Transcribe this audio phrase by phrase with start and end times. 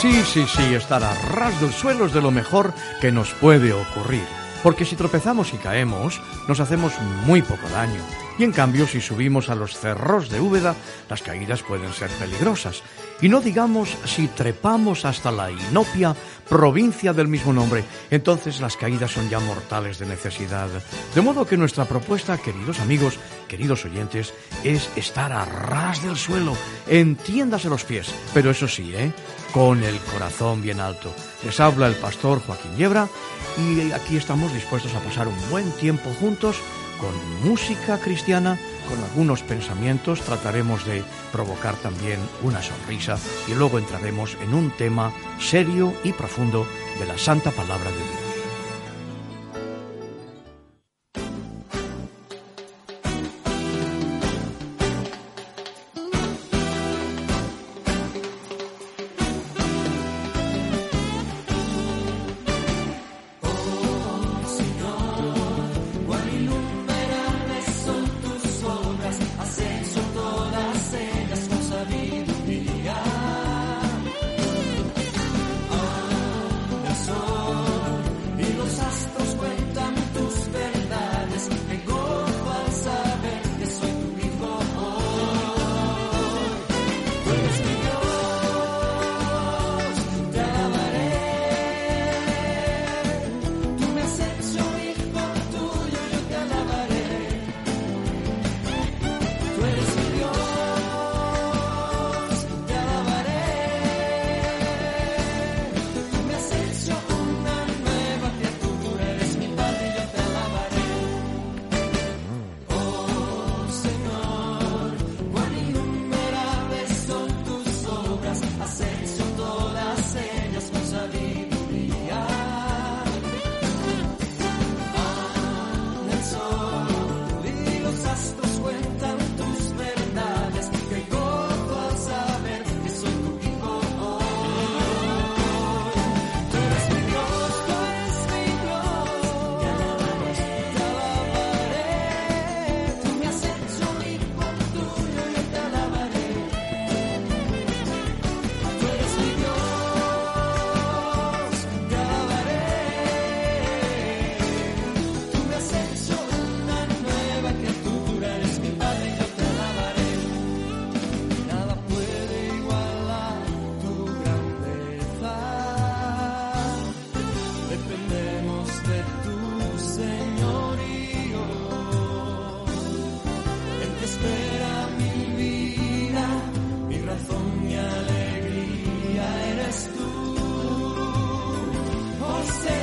[0.00, 3.72] Sí, sí, sí, estar a ras del suelo es de lo mejor que nos puede
[3.72, 4.24] ocurrir.
[4.62, 6.92] Porque si tropezamos y caemos, nos hacemos
[7.26, 8.00] muy poco daño.
[8.38, 10.76] Y en cambio, si subimos a los cerros de Úbeda,
[11.10, 12.82] las caídas pueden ser peligrosas.
[13.20, 16.14] Y no digamos si trepamos hasta la Inopia,
[16.48, 20.68] provincia del mismo nombre, entonces las caídas son ya mortales de necesidad.
[21.14, 24.32] De modo que nuestra propuesta, queridos amigos, queridos oyentes,
[24.62, 29.12] es estar a ras del suelo, entiéndase los pies, pero eso sí, ¿eh?
[29.52, 31.12] con el corazón bien alto.
[31.44, 33.08] Les habla el pastor Joaquín Yebra
[33.56, 36.56] y aquí estamos dispuestos a pasar un buen tiempo juntos
[37.00, 44.36] con música cristiana, con algunos pensamientos, trataremos de provocar también una sonrisa y luego entraremos
[44.42, 46.66] en un tema serio y profundo
[46.98, 48.27] de la Santa Palabra de Dios.
[182.44, 182.77] stay.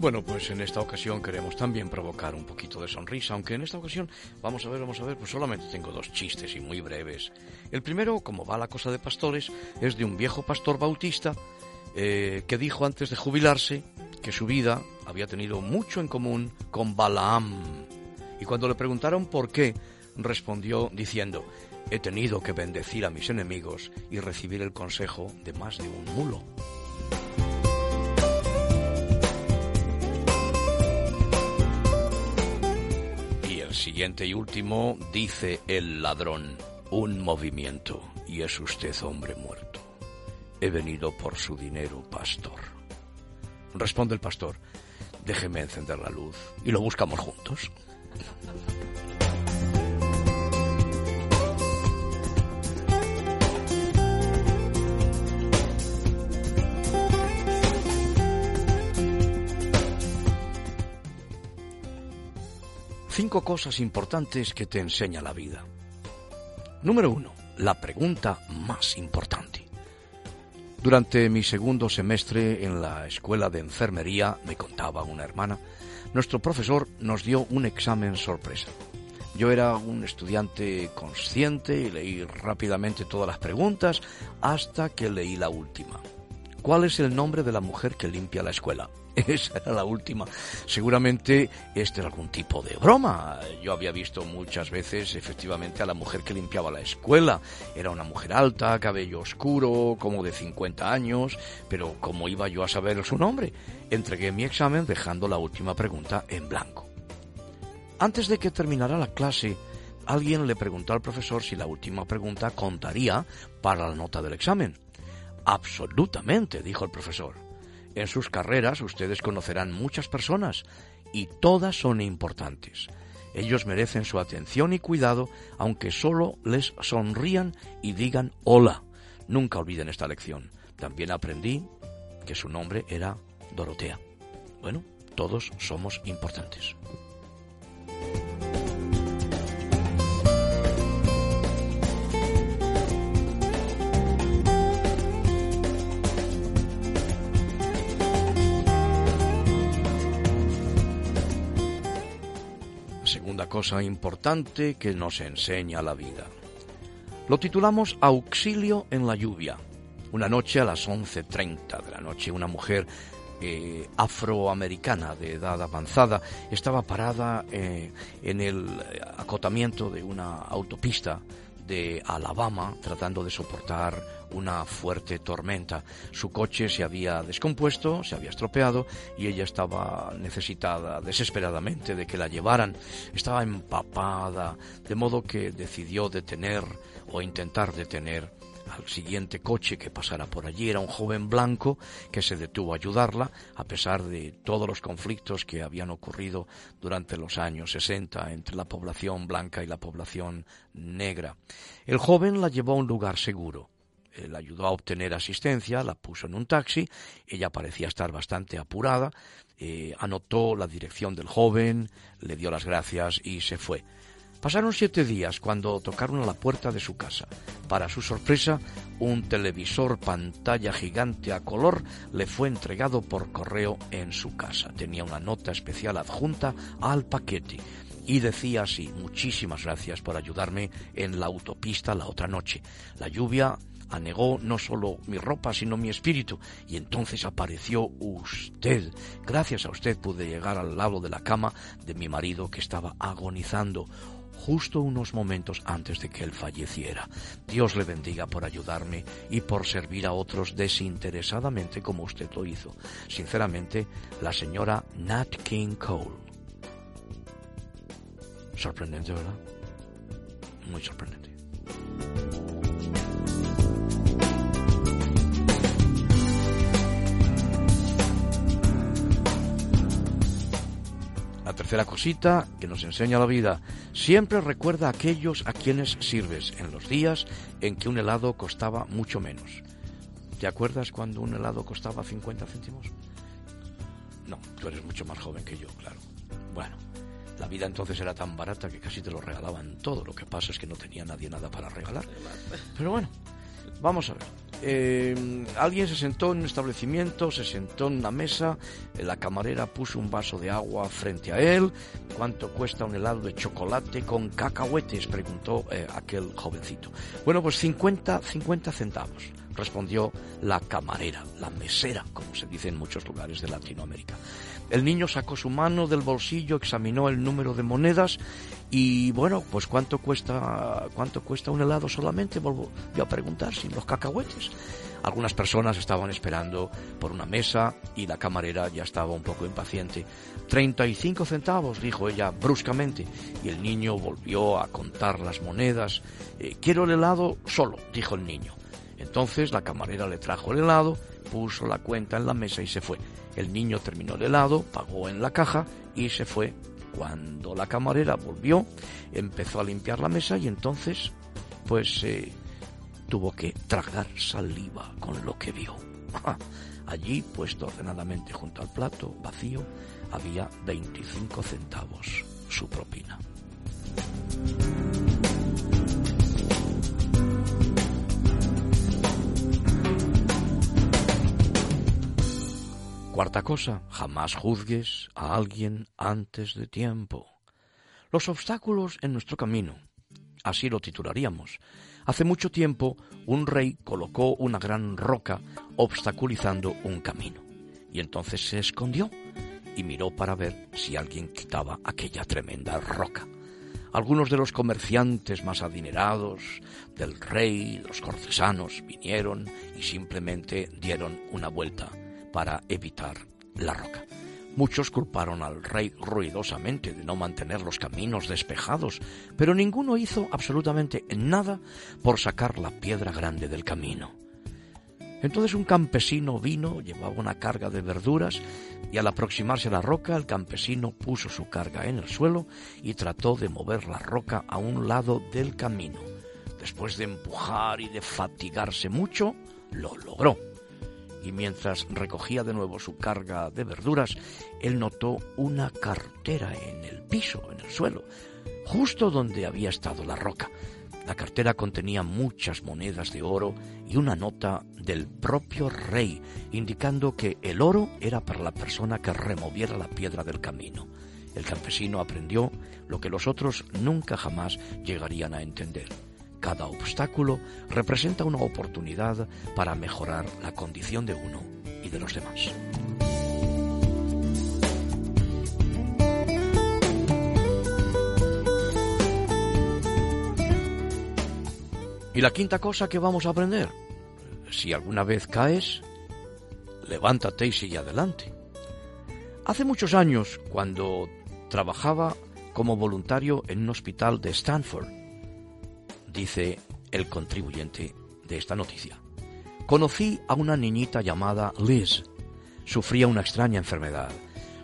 [0.00, 3.76] Bueno, pues en esta ocasión queremos también provocar un poquito de sonrisa, aunque en esta
[3.76, 4.08] ocasión,
[4.40, 7.30] vamos a ver, vamos a ver, pues solamente tengo dos chistes y muy breves.
[7.70, 11.34] El primero, como va la cosa de pastores, es de un viejo pastor bautista
[11.94, 13.82] eh, que dijo antes de jubilarse
[14.22, 17.60] que su vida había tenido mucho en común con Balaam.
[18.40, 19.74] Y cuando le preguntaron por qué,
[20.16, 21.44] respondió diciendo,
[21.90, 26.06] he tenido que bendecir a mis enemigos y recibir el consejo de más de un
[26.16, 26.42] mulo.
[33.74, 36.56] Siguiente y último dice el ladrón,
[36.90, 39.80] un movimiento, y es usted hombre muerto.
[40.60, 42.60] He venido por su dinero, pastor.
[43.74, 44.56] Responde el pastor,
[45.24, 47.70] déjeme encender la luz y lo buscamos juntos.
[63.20, 65.62] Cinco cosas importantes que te enseña la vida.
[66.82, 69.66] Número uno, la pregunta más importante.
[70.82, 75.58] Durante mi segundo semestre en la escuela de enfermería, me contaba una hermana,
[76.14, 78.68] nuestro profesor nos dio un examen sorpresa.
[79.34, 84.00] Yo era un estudiante consciente y leí rápidamente todas las preguntas
[84.40, 86.00] hasta que leí la última.
[86.62, 88.88] ¿Cuál es el nombre de la mujer que limpia la escuela?
[89.26, 90.24] Esa era la última.
[90.66, 93.40] Seguramente este era algún tipo de broma.
[93.62, 97.40] Yo había visto muchas veces efectivamente a la mujer que limpiaba la escuela.
[97.74, 102.68] Era una mujer alta, cabello oscuro, como de 50 años, pero ¿cómo iba yo a
[102.68, 103.52] saber su nombre?
[103.90, 106.86] Entregué mi examen dejando la última pregunta en blanco.
[107.98, 109.56] Antes de que terminara la clase,
[110.06, 113.26] alguien le preguntó al profesor si la última pregunta contaría
[113.60, 114.78] para la nota del examen.
[115.44, 117.49] Absolutamente, dijo el profesor.
[117.94, 120.64] En sus carreras ustedes conocerán muchas personas
[121.12, 122.88] y todas son importantes.
[123.34, 125.28] Ellos merecen su atención y cuidado,
[125.58, 128.82] aunque solo les sonrían y digan hola.
[129.28, 130.50] Nunca olviden esta lección.
[130.76, 131.64] También aprendí
[132.26, 133.16] que su nombre era
[133.54, 133.98] Dorotea.
[134.60, 134.82] Bueno,
[135.14, 136.74] todos somos importantes.
[153.48, 156.26] Cosa importante que nos enseña la vida.
[157.28, 159.56] Lo titulamos Auxilio en la lluvia.
[160.12, 162.86] Una noche a las 11.30 de la noche, una mujer
[163.40, 168.66] eh, afroamericana de edad avanzada estaba parada eh, en el
[169.16, 171.20] acotamiento de una autopista
[171.66, 173.94] de Alabama tratando de soportar
[174.32, 175.84] una fuerte tormenta.
[176.12, 178.86] Su coche se había descompuesto, se había estropeado
[179.18, 182.76] y ella estaba necesitada desesperadamente de que la llevaran.
[183.14, 184.56] Estaba empapada,
[184.86, 186.64] de modo que decidió detener
[187.12, 190.70] o intentar detener al siguiente coche que pasara por allí.
[190.70, 191.78] Era un joven blanco
[192.10, 196.46] que se detuvo a ayudarla, a pesar de todos los conflictos que habían ocurrido
[196.80, 201.36] durante los años 60 entre la población blanca y la población negra.
[201.86, 203.70] El joven la llevó a un lugar seguro.
[204.28, 206.88] La ayudó a obtener asistencia, la puso en un taxi,
[207.26, 209.10] ella parecía estar bastante apurada,
[209.58, 213.84] eh, anotó la dirección del joven, le dio las gracias y se fue.
[214.40, 217.28] Pasaron siete días cuando tocaron a la puerta de su casa.
[217.68, 218.58] Para su sorpresa,
[218.98, 221.82] un televisor pantalla gigante a color
[222.14, 224.72] le fue entregado por correo en su casa.
[224.74, 227.58] Tenía una nota especial adjunta al paquete
[228.06, 232.62] y decía así, muchísimas gracias por ayudarme en la autopista la otra noche.
[232.98, 233.58] La lluvia
[233.90, 236.38] anegó no solo mi ropa, sino mi espíritu.
[236.68, 238.92] Y entonces apareció usted.
[239.26, 241.52] Gracias a usted pude llegar al lado de la cama
[241.84, 243.86] de mi marido que estaba agonizando
[244.40, 247.08] justo unos momentos antes de que él falleciera.
[247.46, 252.74] Dios le bendiga por ayudarme y por servir a otros desinteresadamente como usted lo hizo.
[253.08, 253.86] Sinceramente,
[254.22, 256.30] la señora Nat King Cole.
[258.56, 259.34] Sorprendente, ¿verdad?
[260.70, 261.30] Muy sorprendente.
[271.44, 273.60] La tercera cosita que nos enseña la vida,
[273.94, 277.26] siempre recuerda a aquellos a quienes sirves en los días
[277.60, 279.62] en que un helado costaba mucho menos.
[280.38, 282.86] ¿Te acuerdas cuando un helado costaba 50 céntimos?
[284.26, 285.98] No, tú eres mucho más joven que yo, claro.
[286.54, 286.76] Bueno,
[287.38, 290.04] la vida entonces era tan barata que casi te lo regalaban todo.
[290.04, 292.04] Lo que pasa es que no tenía nadie nada para regalar.
[292.76, 293.08] Pero bueno,
[293.80, 294.49] vamos a ver.
[294.62, 298.58] Eh, alguien se sentó en un establecimiento, se sentó en una mesa,
[298.98, 301.72] la camarera puso un vaso de agua frente a él.
[302.16, 305.06] ¿Cuánto cuesta un helado de chocolate con cacahuetes?
[305.06, 306.90] preguntó eh, aquel jovencito.
[307.24, 310.12] Bueno, pues 50, 50 centavos, respondió
[310.42, 314.16] la camarera, la mesera, como se dice en muchos lugares de Latinoamérica.
[314.70, 318.18] El niño sacó su mano del bolsillo, examinó el número de monedas
[318.70, 322.70] y bueno, pues cuánto cuesta cuánto cuesta un helado solamente, volvió
[323.02, 324.50] a preguntar sin los cacahuetes.
[325.02, 330.04] Algunas personas estaban esperando por una mesa y la camarera ya estaba un poco impaciente.
[330.48, 333.06] 35 centavos, dijo ella bruscamente,
[333.42, 336.02] y el niño volvió a contar las monedas.
[336.38, 338.59] Eh, quiero el helado solo, dijo el niño.
[339.00, 340.96] Entonces la camarera le trajo el helado,
[341.32, 342.98] puso la cuenta en la mesa y se fue.
[343.34, 346.52] El niño terminó el helado, pagó en la caja y se fue.
[346.96, 348.66] Cuando la camarera volvió,
[349.12, 351.12] empezó a limpiar la mesa y entonces,
[351.66, 352.30] pues, eh,
[353.08, 355.76] tuvo que tragar saliva con lo que vio.
[356.86, 359.64] Allí, puesto ordenadamente junto al plato vacío,
[360.10, 363.18] había 25 centavos, su propina.
[373.12, 377.26] Cuarta cosa, jamás juzgues a alguien antes de tiempo.
[378.12, 379.74] Los obstáculos en nuestro camino,
[380.44, 381.58] así lo titularíamos.
[382.06, 385.40] Hace mucho tiempo un rey colocó una gran roca
[385.74, 387.42] obstaculizando un camino,
[387.92, 389.10] y entonces se escondió
[389.74, 393.26] y miró para ver si alguien quitaba aquella tremenda roca.
[393.92, 396.62] Algunos de los comerciantes más adinerados
[396.94, 401.90] del rey, los cortesanos, vinieron y simplemente dieron una vuelta
[402.32, 403.16] para evitar
[403.54, 404.04] la roca.
[404.56, 409.00] Muchos culparon al rey ruidosamente de no mantener los caminos despejados,
[409.36, 411.60] pero ninguno hizo absolutamente nada
[412.02, 414.12] por sacar la piedra grande del camino.
[415.22, 418.40] Entonces un campesino vino, llevaba una carga de verduras,
[418.90, 422.46] y al aproximarse a la roca, el campesino puso su carga en el suelo
[422.82, 426.00] y trató de mover la roca a un lado del camino.
[426.58, 429.34] Después de empujar y de fatigarse mucho,
[429.70, 430.49] lo logró
[431.22, 434.16] y mientras recogía de nuevo su carga de verduras,
[434.60, 438.04] él notó una cartera en el piso, en el suelo,
[438.66, 440.50] justo donde había estado la roca.
[441.06, 443.54] La cartera contenía muchas monedas de oro
[443.88, 446.22] y una nota del propio rey,
[446.52, 450.86] indicando que el oro era para la persona que removiera la piedra del camino.
[451.34, 452.50] El campesino aprendió
[452.88, 455.88] lo que los otros nunca jamás llegarían a entender
[456.40, 461.42] cada obstáculo representa una oportunidad para mejorar la condición de uno
[461.84, 462.52] y de los demás.
[472.12, 473.68] Y la quinta cosa que vamos a aprender,
[474.50, 475.80] si alguna vez caes,
[476.88, 478.34] levántate y sigue adelante.
[479.44, 481.08] Hace muchos años, cuando
[481.48, 482.16] trabajaba
[482.52, 484.99] como voluntario en un hospital de Stanford,
[486.12, 486.58] dice
[486.90, 487.94] el contribuyente
[488.26, 488.98] de esta noticia.
[489.66, 492.02] Conocí a una niñita llamada Liz.
[492.64, 494.10] Sufría una extraña enfermedad.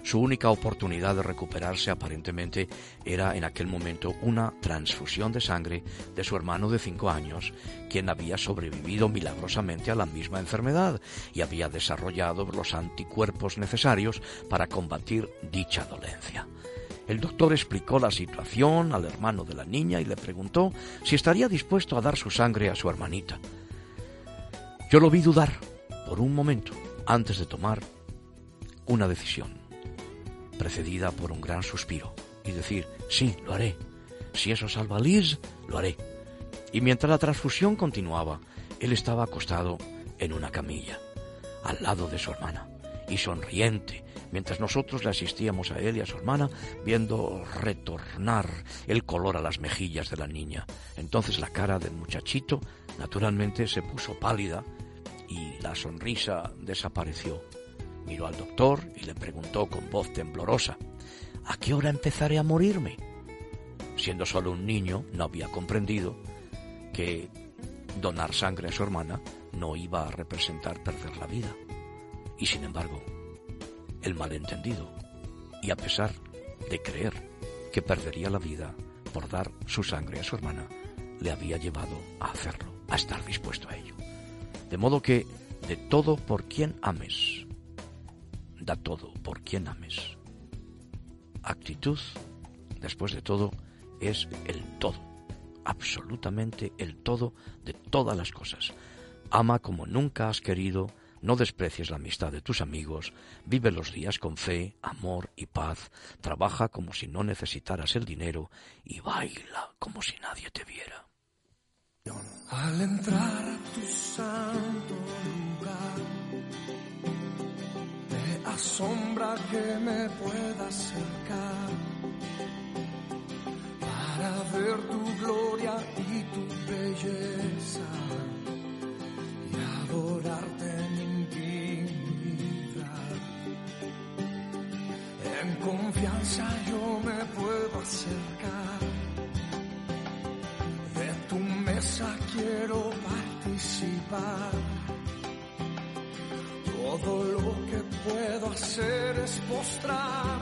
[0.02, 2.68] Su única oportunidad de recuperarse aparentemente
[3.04, 5.82] era en aquel momento una transfusión de sangre
[6.14, 7.52] de su hermano de cinco años,
[7.90, 11.00] quien había sobrevivido milagrosamente a la misma enfermedad
[11.34, 16.46] y había desarrollado los anticuerpos necesarios para combatir dicha dolencia.
[17.08, 20.72] El doctor explicó la situación al hermano de la niña y le preguntó
[21.04, 23.38] si estaría dispuesto a dar su sangre a su hermanita.
[24.90, 25.52] Yo lo vi dudar
[26.06, 26.72] por un momento
[27.06, 27.80] antes de tomar
[28.86, 29.58] una decisión,
[30.58, 33.76] precedida por un gran suspiro, y decir, sí, lo haré.
[34.32, 35.96] Si eso salva a Liz, lo haré.
[36.72, 38.40] Y mientras la transfusión continuaba,
[38.80, 39.78] él estaba acostado
[40.18, 40.98] en una camilla,
[41.64, 42.68] al lado de su hermana,
[43.08, 46.48] y sonriente, mientras nosotros le asistíamos a él y a su hermana,
[46.84, 48.48] viendo retornar
[48.86, 50.66] el color a las mejillas de la niña.
[50.96, 52.60] Entonces la cara del muchachito
[52.98, 54.64] naturalmente se puso pálida
[55.28, 57.42] y la sonrisa desapareció.
[58.06, 60.78] Miró al doctor y le preguntó con voz temblorosa,
[61.46, 62.96] ¿A qué hora empezaré a morirme?
[63.96, 66.16] Siendo solo un niño, no había comprendido
[66.92, 67.28] que
[68.00, 69.20] donar sangre a su hermana
[69.52, 71.54] no iba a representar perder la vida.
[72.38, 73.02] Y sin embargo,
[74.06, 74.88] el malentendido
[75.60, 76.12] y a pesar
[76.70, 77.12] de creer
[77.72, 78.72] que perdería la vida
[79.12, 80.68] por dar su sangre a su hermana,
[81.20, 83.94] le había llevado a hacerlo, a estar dispuesto a ello.
[84.70, 85.26] De modo que
[85.66, 87.46] de todo por quien ames,
[88.60, 90.16] da todo por quien ames.
[91.42, 91.98] Actitud,
[92.80, 93.50] después de todo,
[94.00, 95.00] es el todo,
[95.64, 97.32] absolutamente el todo
[97.64, 98.72] de todas las cosas.
[99.30, 100.90] Ama como nunca has querido,
[101.26, 103.12] no desprecies la amistad de tus amigos,
[103.44, 105.90] vive los días con fe, amor y paz,
[106.20, 108.48] trabaja como si no necesitaras el dinero
[108.84, 111.04] y baila como si nadie te viera.
[112.48, 114.94] Al entrar a tu santo
[115.26, 115.98] lugar,
[118.08, 121.70] te asombra que me pueda acercar
[123.80, 125.65] para ver tu gloria
[136.06, 138.80] confianza yo me puedo acercar.
[140.94, 144.52] De tu mesa quiero participar.
[146.64, 150.35] Todo lo que puedo hacer es postrar.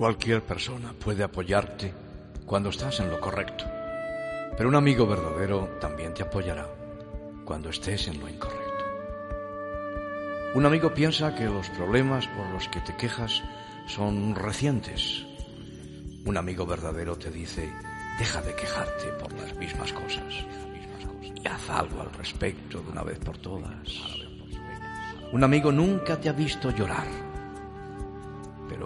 [0.00, 1.92] Cualquier persona puede apoyarte
[2.46, 3.66] cuando estás en lo correcto,
[4.56, 6.66] pero un amigo verdadero también te apoyará
[7.44, 8.84] cuando estés en lo incorrecto.
[10.54, 13.42] Un amigo piensa que los problemas por los que te quejas
[13.88, 15.26] son recientes.
[16.24, 17.70] Un amigo verdadero te dice,
[18.18, 20.32] deja de quejarte por las mismas cosas
[21.22, 24.00] y haz algo al respecto de una vez por todas.
[25.30, 27.29] Un amigo nunca te ha visto llorar,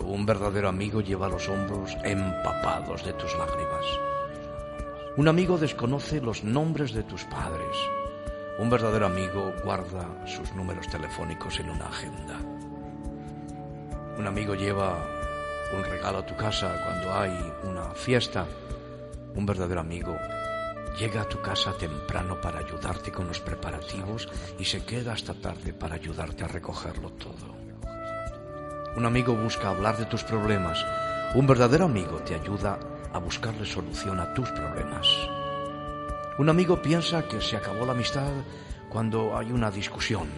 [0.07, 3.85] un verdadero amigo lleva los hombros empapados de tus lágrimas.
[5.17, 7.77] Un amigo desconoce los nombres de tus padres,
[8.57, 12.39] un verdadero amigo guarda sus números telefónicos en una agenda.
[14.17, 15.05] Un amigo lleva
[15.77, 18.47] un regalo a tu casa cuando hay una fiesta.
[19.35, 20.17] Un verdadero amigo
[20.97, 25.75] llega a tu casa temprano para ayudarte con los preparativos y se queda hasta tarde
[25.75, 27.74] para ayudarte a recogerlo todo.
[28.97, 30.79] Un amigo busca hablar de tus problemas.
[31.35, 32.79] Un verdadero amigo te ayuda
[33.13, 35.09] a buscarle solución a tus problemas.
[36.39, 38.31] Un amigo piensa que se acabó la amistad
[38.89, 40.29] cuando hay una discusión,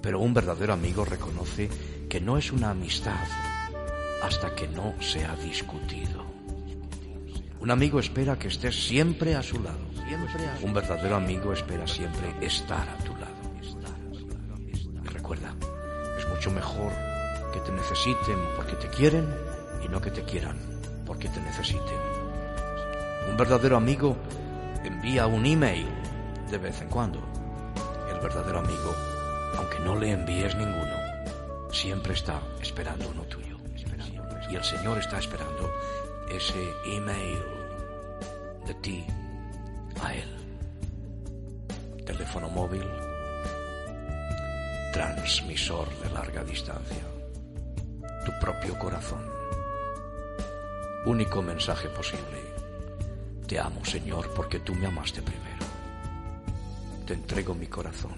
[0.00, 1.68] pero un verdadero amigo reconoce
[2.08, 3.28] que no es una amistad
[4.22, 6.24] hasta que no se ha discutido.
[7.60, 9.90] Un amigo espera que estés siempre a su lado.
[10.62, 13.28] Un verdadero amigo espera siempre estar a tu lado.
[15.12, 15.54] recuerda,
[16.18, 17.09] es mucho mejor
[17.64, 19.28] te necesiten porque te quieren
[19.84, 20.70] y no que te quieran
[21.10, 21.98] porque te necesiten.
[23.28, 24.16] Un verdadero amigo
[24.84, 25.88] envía un email
[26.48, 27.18] de vez en cuando.
[28.14, 28.94] El verdadero amigo,
[29.58, 30.94] aunque no le envíes ninguno,
[31.72, 33.56] siempre está esperando uno tuyo.
[34.48, 35.68] Y el Señor está esperando
[36.30, 37.42] ese email
[38.68, 39.04] de ti
[40.04, 42.04] a Él.
[42.06, 42.86] Teléfono móvil,
[44.92, 47.02] transmisor de larga distancia,
[48.24, 49.24] tu propio corazón.
[51.06, 52.50] Único mensaje posible
[53.50, 55.66] te amo, Señor, porque tú me amaste primero.
[57.04, 58.14] Te entrego mi corazón,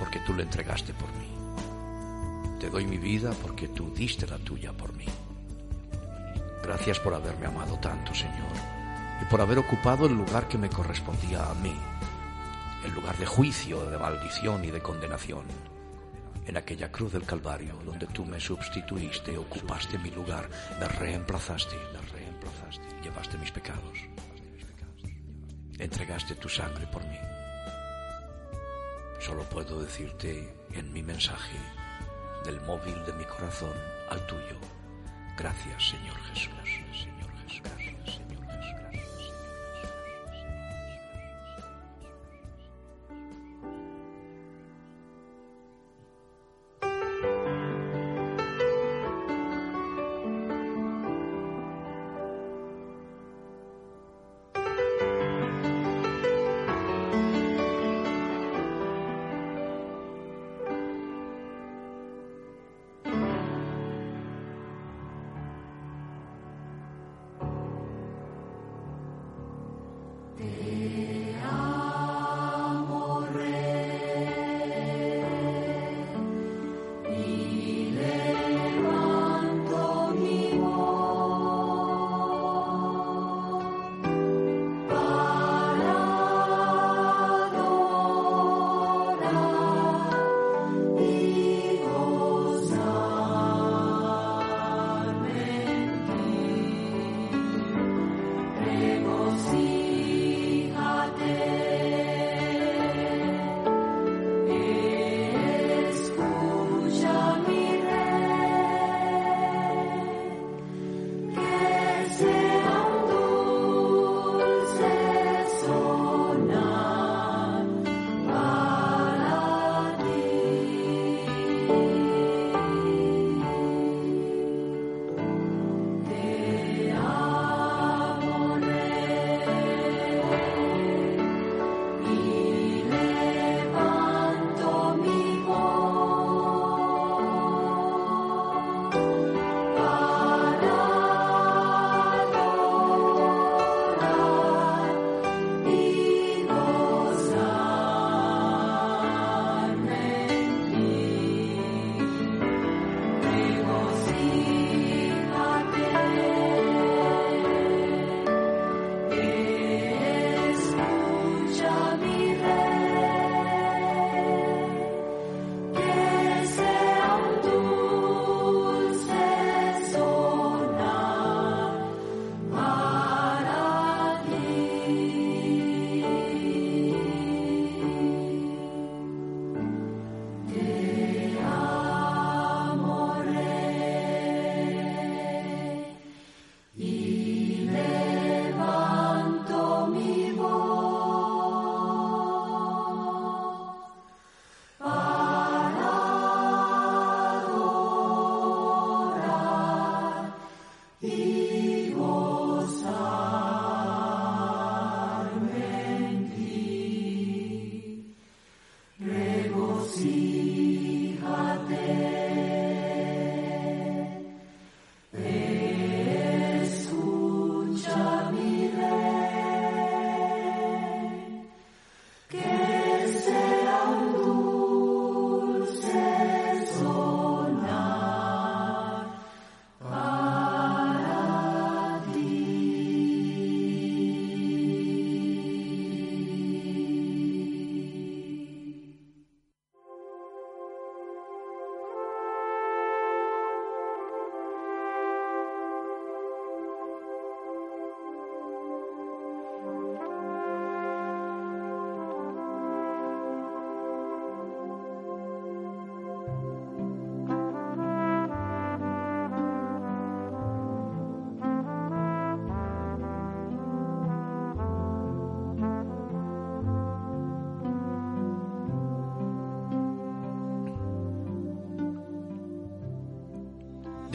[0.00, 2.58] porque tú lo entregaste por mí.
[2.58, 5.04] Te doy mi vida porque tú diste la tuya por mí.
[6.60, 8.50] Gracias por haberme amado tanto, Señor,
[9.22, 11.76] y por haber ocupado el lugar que me correspondía a mí,
[12.84, 15.44] el lugar de juicio, de maldición y de condenación.
[16.46, 22.00] En aquella cruz del Calvario, donde tú me sustituiste, ocupaste mi lugar, me reemplazaste, me
[22.12, 23.98] reemplazaste, llevaste mis pecados
[25.78, 27.18] entregaste tu sangre por mí.
[29.20, 31.58] Solo puedo decirte en mi mensaje
[32.44, 33.74] del móvil de mi corazón
[34.10, 34.58] al tuyo.
[35.36, 36.85] Gracias, Señor Jesús.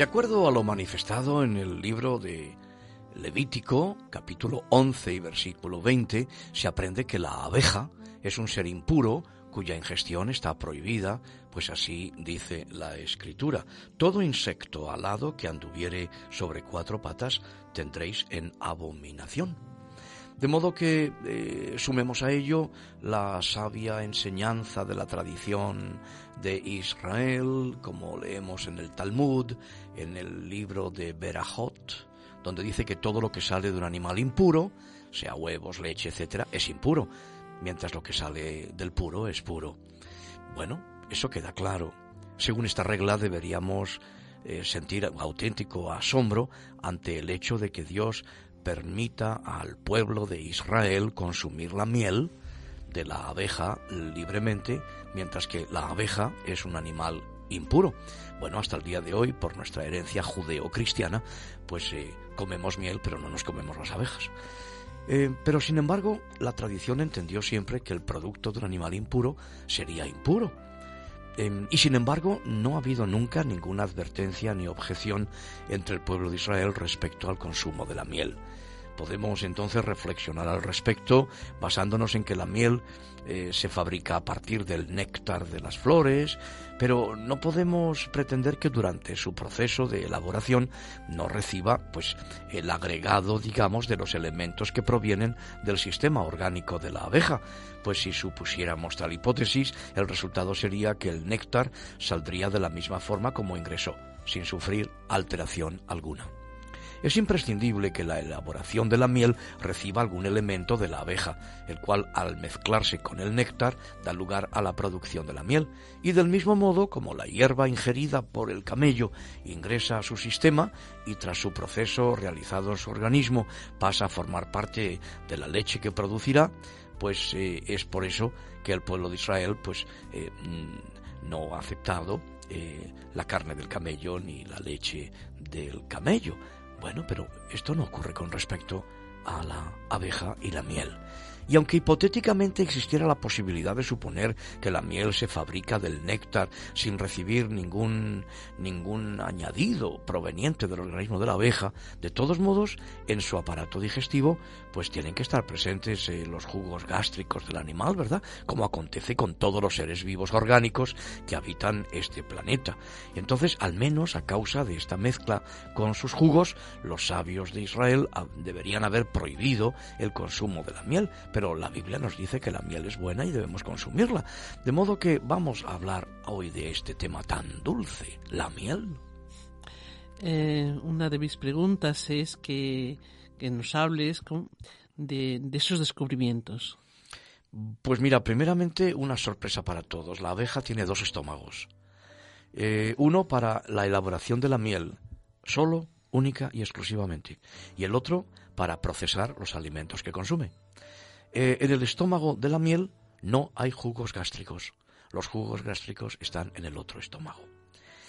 [0.02, 2.58] De acuerdo a lo manifestado en el libro de
[3.14, 7.92] Levítico, capítulo 11 y versículo 20, se aprende que la abeja
[8.24, 13.64] es un ser impuro cuya ingestión está prohibida, pues así dice la escritura.
[13.98, 17.40] Todo insecto alado que anduviere sobre cuatro patas
[17.72, 19.71] tendréis en abominación.
[20.42, 22.72] De modo que eh, sumemos a ello
[23.04, 26.00] la sabia enseñanza de la tradición
[26.42, 29.54] de Israel, como leemos en el Talmud,
[29.96, 32.08] en el libro de Berahot,
[32.44, 34.72] donde dice que todo lo que sale de un animal impuro,
[35.12, 37.08] sea huevos, leche, etc., es impuro,
[37.62, 39.78] mientras lo que sale del puro es puro.
[40.56, 41.94] Bueno, eso queda claro.
[42.38, 44.02] Según esta regla deberíamos
[44.44, 46.50] eh, sentir auténtico asombro
[46.82, 48.26] ante el hecho de que Dios
[48.64, 52.32] permita al pueblo de Israel consumir la miel
[52.94, 54.82] de la abeja libremente,
[55.16, 57.94] mientras que la abeja es un animal impuro.
[58.40, 61.24] Bueno, hasta el día de hoy, por nuestra herencia judeo-cristiana,
[61.66, 64.30] pues eh, comemos miel, pero no nos comemos las abejas.
[65.08, 69.36] Eh, pero sin embargo, la tradición entendió siempre que el producto de un animal impuro
[69.68, 70.52] sería impuro.
[71.38, 75.28] Em, y sin embargo, no ha habido nunca ninguna advertencia ni objeción
[75.70, 78.36] entre el pueblo de Israel respecto al consumo de la miel.
[78.98, 81.28] Podemos entonces reflexionar al respecto
[81.60, 82.82] basándonos en que la miel
[83.28, 86.40] eh, se fabrica a partir del néctar de las flores,
[86.80, 90.72] pero no podemos pretender que durante su proceso de elaboración
[91.08, 92.18] no reciba pues
[92.50, 97.42] el agregado, digamos, de los elementos que provienen del sistema orgánico de la abeja,
[97.84, 103.00] pues si supusiéramos tal hipótesis, el resultado sería que el néctar saldría de la misma
[103.00, 106.41] forma como ingresó, sin sufrir alteración alguna.
[107.04, 111.80] Es imprescindible que la elaboración de la miel reciba algún elemento de la abeja, el
[111.80, 115.68] cual al mezclarse con el néctar da lugar a la producción de la miel,
[116.04, 119.12] y del mismo modo como la hierba ingerida por el camello
[119.46, 120.72] ingresa a su sistema
[121.06, 123.48] y tras su proceso realizado en su organismo
[123.80, 126.52] pasa a formar parte de la leche que producirá,
[127.00, 128.32] pues eh, es por eso
[128.64, 133.68] que el pueblo de Israel pues eh, mm, no ha aceptado eh, la carne del
[133.68, 136.36] camello ni la leche del camello.
[136.82, 138.84] Bueno, pero esto no ocurre con respecto
[139.24, 140.98] a la abeja y la miel.
[141.48, 146.50] Y aunque hipotéticamente existiera la posibilidad de suponer que la miel se fabrica del néctar
[146.74, 148.26] sin recibir ningún,
[148.58, 152.78] ningún añadido proveniente del organismo de la abeja, de todos modos,
[153.08, 154.38] en su aparato digestivo,
[154.72, 158.22] pues tienen que estar presentes eh, los jugos gástricos del animal, ¿verdad?
[158.46, 160.96] Como acontece con todos los seres vivos orgánicos
[161.28, 162.78] que habitan este planeta.
[163.16, 168.10] Entonces, al menos a causa de esta mezcla con sus jugos, los sabios de Israel
[168.14, 172.52] ah, deberían haber prohibido el consumo de la miel, pero la Biblia nos dice que
[172.52, 174.26] la miel es buena y debemos consumirla.
[174.66, 178.98] De modo que vamos a hablar hoy de este tema tan dulce, la miel.
[180.22, 183.00] Eh, una de mis preguntas es que,
[183.40, 184.22] nos hables
[184.96, 186.78] de, esos descubrimientos.
[187.82, 190.22] Pues mira, primeramente una sorpresa para todos.
[190.22, 191.68] La abeja tiene dos estómagos.
[192.54, 194.98] Eh, uno para la elaboración de la miel,
[195.44, 197.40] solo, única y exclusivamente.
[197.78, 200.52] Y el otro para procesar los alimentos que consume.
[201.34, 202.92] Eh, en el estómago de la miel
[203.22, 204.74] no hay jugos gástricos.
[205.12, 207.42] Los jugos gástricos están en el otro estómago.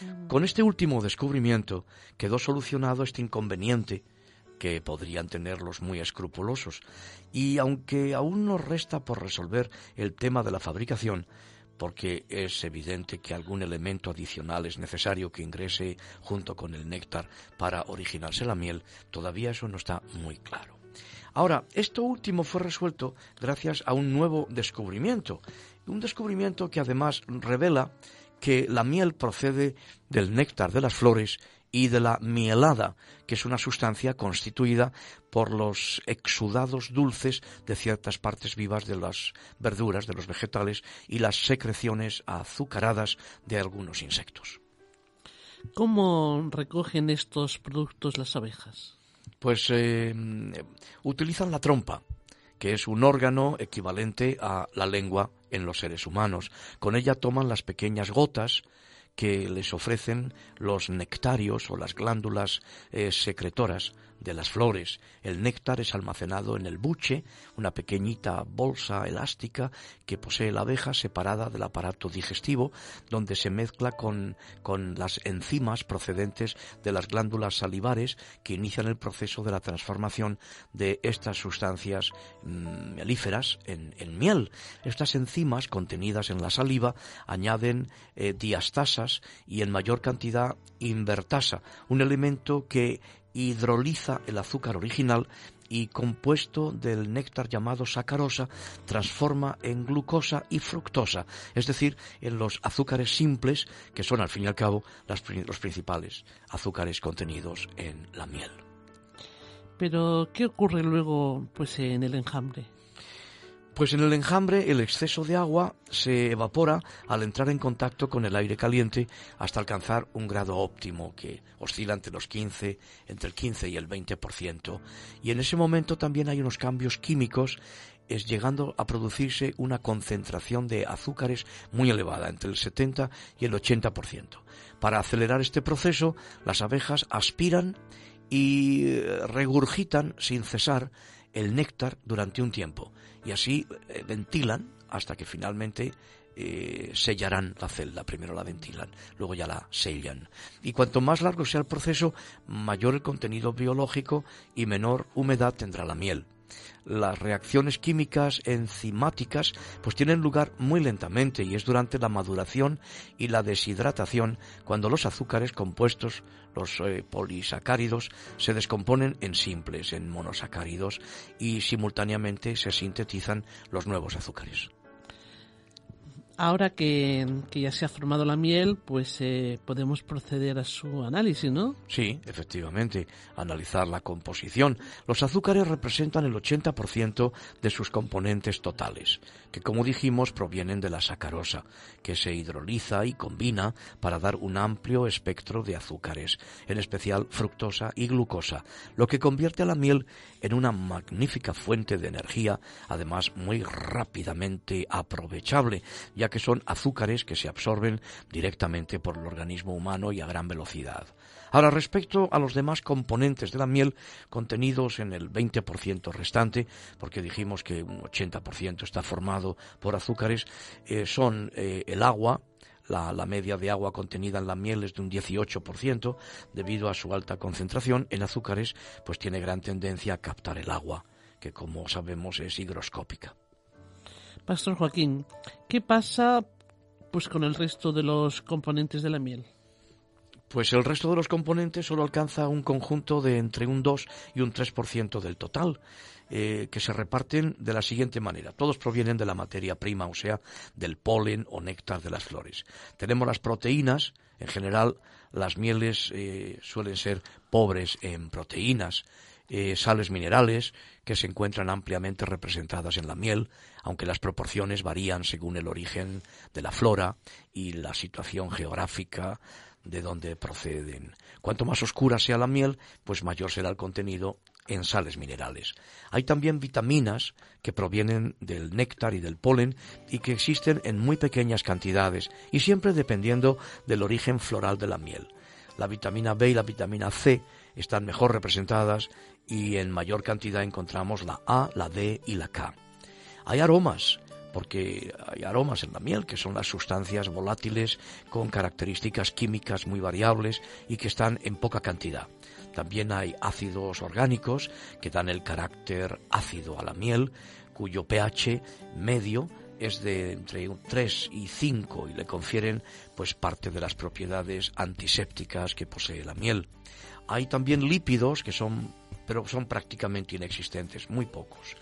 [0.01, 0.27] Mm.
[0.27, 4.05] Con este último descubrimiento quedó solucionado este inconveniente
[4.59, 6.83] que podrían tener los muy escrupulosos.
[7.33, 11.27] Y aunque aún nos resta por resolver el tema de la fabricación,
[11.79, 17.29] porque es evidente que algún elemento adicional es necesario que ingrese junto con el néctar
[17.59, 20.82] para originarse la miel, todavía eso no está muy claro.
[21.35, 25.41] Ahora, esto último fue resuelto gracias a un nuevo descubrimiento,
[25.87, 27.93] un descubrimiento que además revela
[28.41, 29.75] que la miel procede
[30.09, 31.39] del néctar de las flores
[31.71, 34.93] y de la mielada, que es una sustancia constituida
[35.31, 41.21] por los exudados dulces de ciertas partes vivas de las verduras, de los vegetales, y
[41.21, 43.17] las secreciones azucaradas
[43.47, 44.61] de algunos insectos.
[45.75, 49.02] ¿Cómo recogen estos productos las abejas?
[49.43, 50.15] Pues eh,
[51.03, 52.03] utilizan la trompa,
[52.61, 56.53] que es un órgano equivalente a la lengua en los seres humanos.
[56.79, 58.63] Con ella toman las pequeñas gotas
[59.15, 65.01] que les ofrecen los nectarios o las glándulas eh, secretoras de las flores.
[65.23, 67.25] El néctar es almacenado en el buche,
[67.57, 69.71] una pequeñita bolsa elástica
[70.07, 72.73] que posee la abeja separada del aparato digestivo,
[73.11, 78.97] donde se mezcla con, con las enzimas procedentes de las glándulas salivares que inician el
[78.97, 80.39] proceso de la transformación
[80.73, 82.11] de estas sustancias
[82.43, 84.51] mm, melíferas en, miel.
[84.85, 86.95] Estas enzimas contenidas en la saliva
[87.27, 89.02] añaden eh, diastasas
[89.47, 93.01] y en mayor cantidad invertasa, un elemento que
[93.35, 95.29] hidroliza el azúcar original
[95.69, 98.49] y compuesto del néctar llamado sacarosa
[98.85, 104.45] transforma en glucosa y fructosa, es decir, en los azúcares simples que son al fin
[104.45, 108.51] y al cabo los principales azúcares contenidos en la miel.
[109.79, 112.67] Pero, ¿qué ocurre luego pues, en el enjambre?
[113.75, 118.27] Pues en el enjambre el exceso de agua se evapora al entrar en contacto con
[118.27, 119.07] el aire caliente
[119.39, 123.89] hasta alcanzar un grado óptimo que oscila entre los 15, entre el 15 y el
[123.89, 124.81] 20%.
[125.23, 127.59] Y en ese momento también hay unos cambios químicos
[128.09, 133.53] es llegando a producirse una concentración de azúcares muy elevada, entre el 70 y el
[133.53, 134.41] 80%.
[134.81, 136.15] Para acelerar este proceso,
[136.45, 137.79] las abejas aspiran
[138.29, 140.91] y eh, regurgitan sin cesar
[141.33, 142.93] el néctar durante un tiempo
[143.25, 145.93] y así eh, ventilan hasta que finalmente
[146.35, 148.05] eh, sellarán la celda.
[148.05, 150.29] Primero la ventilan, luego ya la sellan.
[150.63, 152.15] Y cuanto más largo sea el proceso,
[152.47, 154.25] mayor el contenido biológico
[154.55, 156.27] y menor humedad tendrá la miel
[156.85, 162.81] las reacciones químicas enzimáticas pues tienen lugar muy lentamente y es durante la maduración
[163.19, 166.23] y la deshidratación cuando los azúcares compuestos,
[166.55, 171.01] los eh, polisacáridos, se descomponen en simples, en monosacáridos
[171.39, 174.71] y simultáneamente se sintetizan los nuevos azúcares.
[176.37, 181.53] Ahora que, ya se ha formado la miel, pues eh, podemos proceder a su análisis,
[181.53, 181.77] ¿no?
[181.89, 183.07] Sí, efectivamente,
[183.37, 184.79] analizar la composición.
[185.07, 189.21] Los azúcares representan el 80% de sus componentes totales,
[189.51, 191.65] que como dijimos provienen de la sacarosa,
[192.03, 197.93] que se hidroliza y combina para dar un amplio espectro de azúcares, en especial fructosa
[197.95, 198.65] y glucosa,
[198.97, 200.07] lo que convierte a la miel
[200.41, 202.59] en una magnífica fuente de energía,
[202.89, 205.83] además muy rápidamente aprovechable,
[206.23, 208.01] ya que son azúcares que se absorben
[208.31, 211.05] directamente por el organismo humano y a gran velocidad.
[211.51, 213.97] Ahora, respecto a los demás componentes de la miel
[214.31, 216.69] contenidos en el 20% restante,
[217.01, 220.45] porque dijimos que un 80% está formado por azúcares,
[220.87, 222.41] eh, son eh, el agua,
[222.87, 226.17] la, la, media de agua contenida en la miel es de un 18%,
[226.53, 231.05] debido a su alta concentración en azúcares, pues tiene gran tendencia a captar el agua,
[231.41, 233.35] que como sabemos es higroscópica.
[234.45, 235.25] Pastor Joaquín,
[235.69, 236.45] ¿qué pasa
[237.13, 239.45] pues con el resto de los componentes de la miel?
[240.49, 244.41] Pues el resto de los componentes solo alcanza un conjunto de entre un 2 y
[244.41, 245.81] un 3% del total,
[246.29, 248.53] eh, que se reparten de la siguiente manera.
[248.53, 250.41] Todos provienen de la materia prima, o sea,
[250.75, 252.65] del polen o néctar de las flores.
[252.97, 254.97] Tenemos las proteínas, en general
[255.31, 259.05] las mieles eh, suelen ser pobres en proteínas,
[259.55, 260.73] eh, sales minerales
[261.05, 263.51] que se encuentran ampliamente representadas en la miel,
[263.83, 266.23] aunque las proporciones varían según el origen
[266.55, 267.17] de la flora
[267.53, 269.41] y la situación geográfica
[269.85, 271.15] de donde proceden.
[271.43, 274.39] Cuanto más oscura sea la miel, pues mayor será el contenido
[274.69, 275.75] en sales minerales.
[276.11, 279.77] Hay también vitaminas que provienen del néctar y del polen
[280.09, 284.97] y que existen en muy pequeñas cantidades y siempre dependiendo del origen floral de la
[284.97, 285.29] miel.
[285.77, 287.43] La vitamina B y la vitamina C
[287.77, 289.09] están mejor representadas
[289.47, 292.75] y en mayor cantidad encontramos la A, la D y la K.
[293.45, 294.21] Hay aromas,
[294.53, 300.01] porque hay aromas en la miel, que son las sustancias volátiles con características químicas muy
[300.01, 302.29] variables y que están en poca cantidad.
[302.75, 304.71] También hay ácidos orgánicos
[305.01, 307.33] que dan el carácter ácido a la miel,
[307.75, 308.63] cuyo pH
[308.97, 312.83] medio es de entre 3 y 5 y le confieren
[313.17, 316.69] pues parte de las propiedades antisépticas que posee la miel.
[317.27, 318.95] Hay también lípidos que son
[319.33, 321.75] pero son prácticamente inexistentes, muy pocos.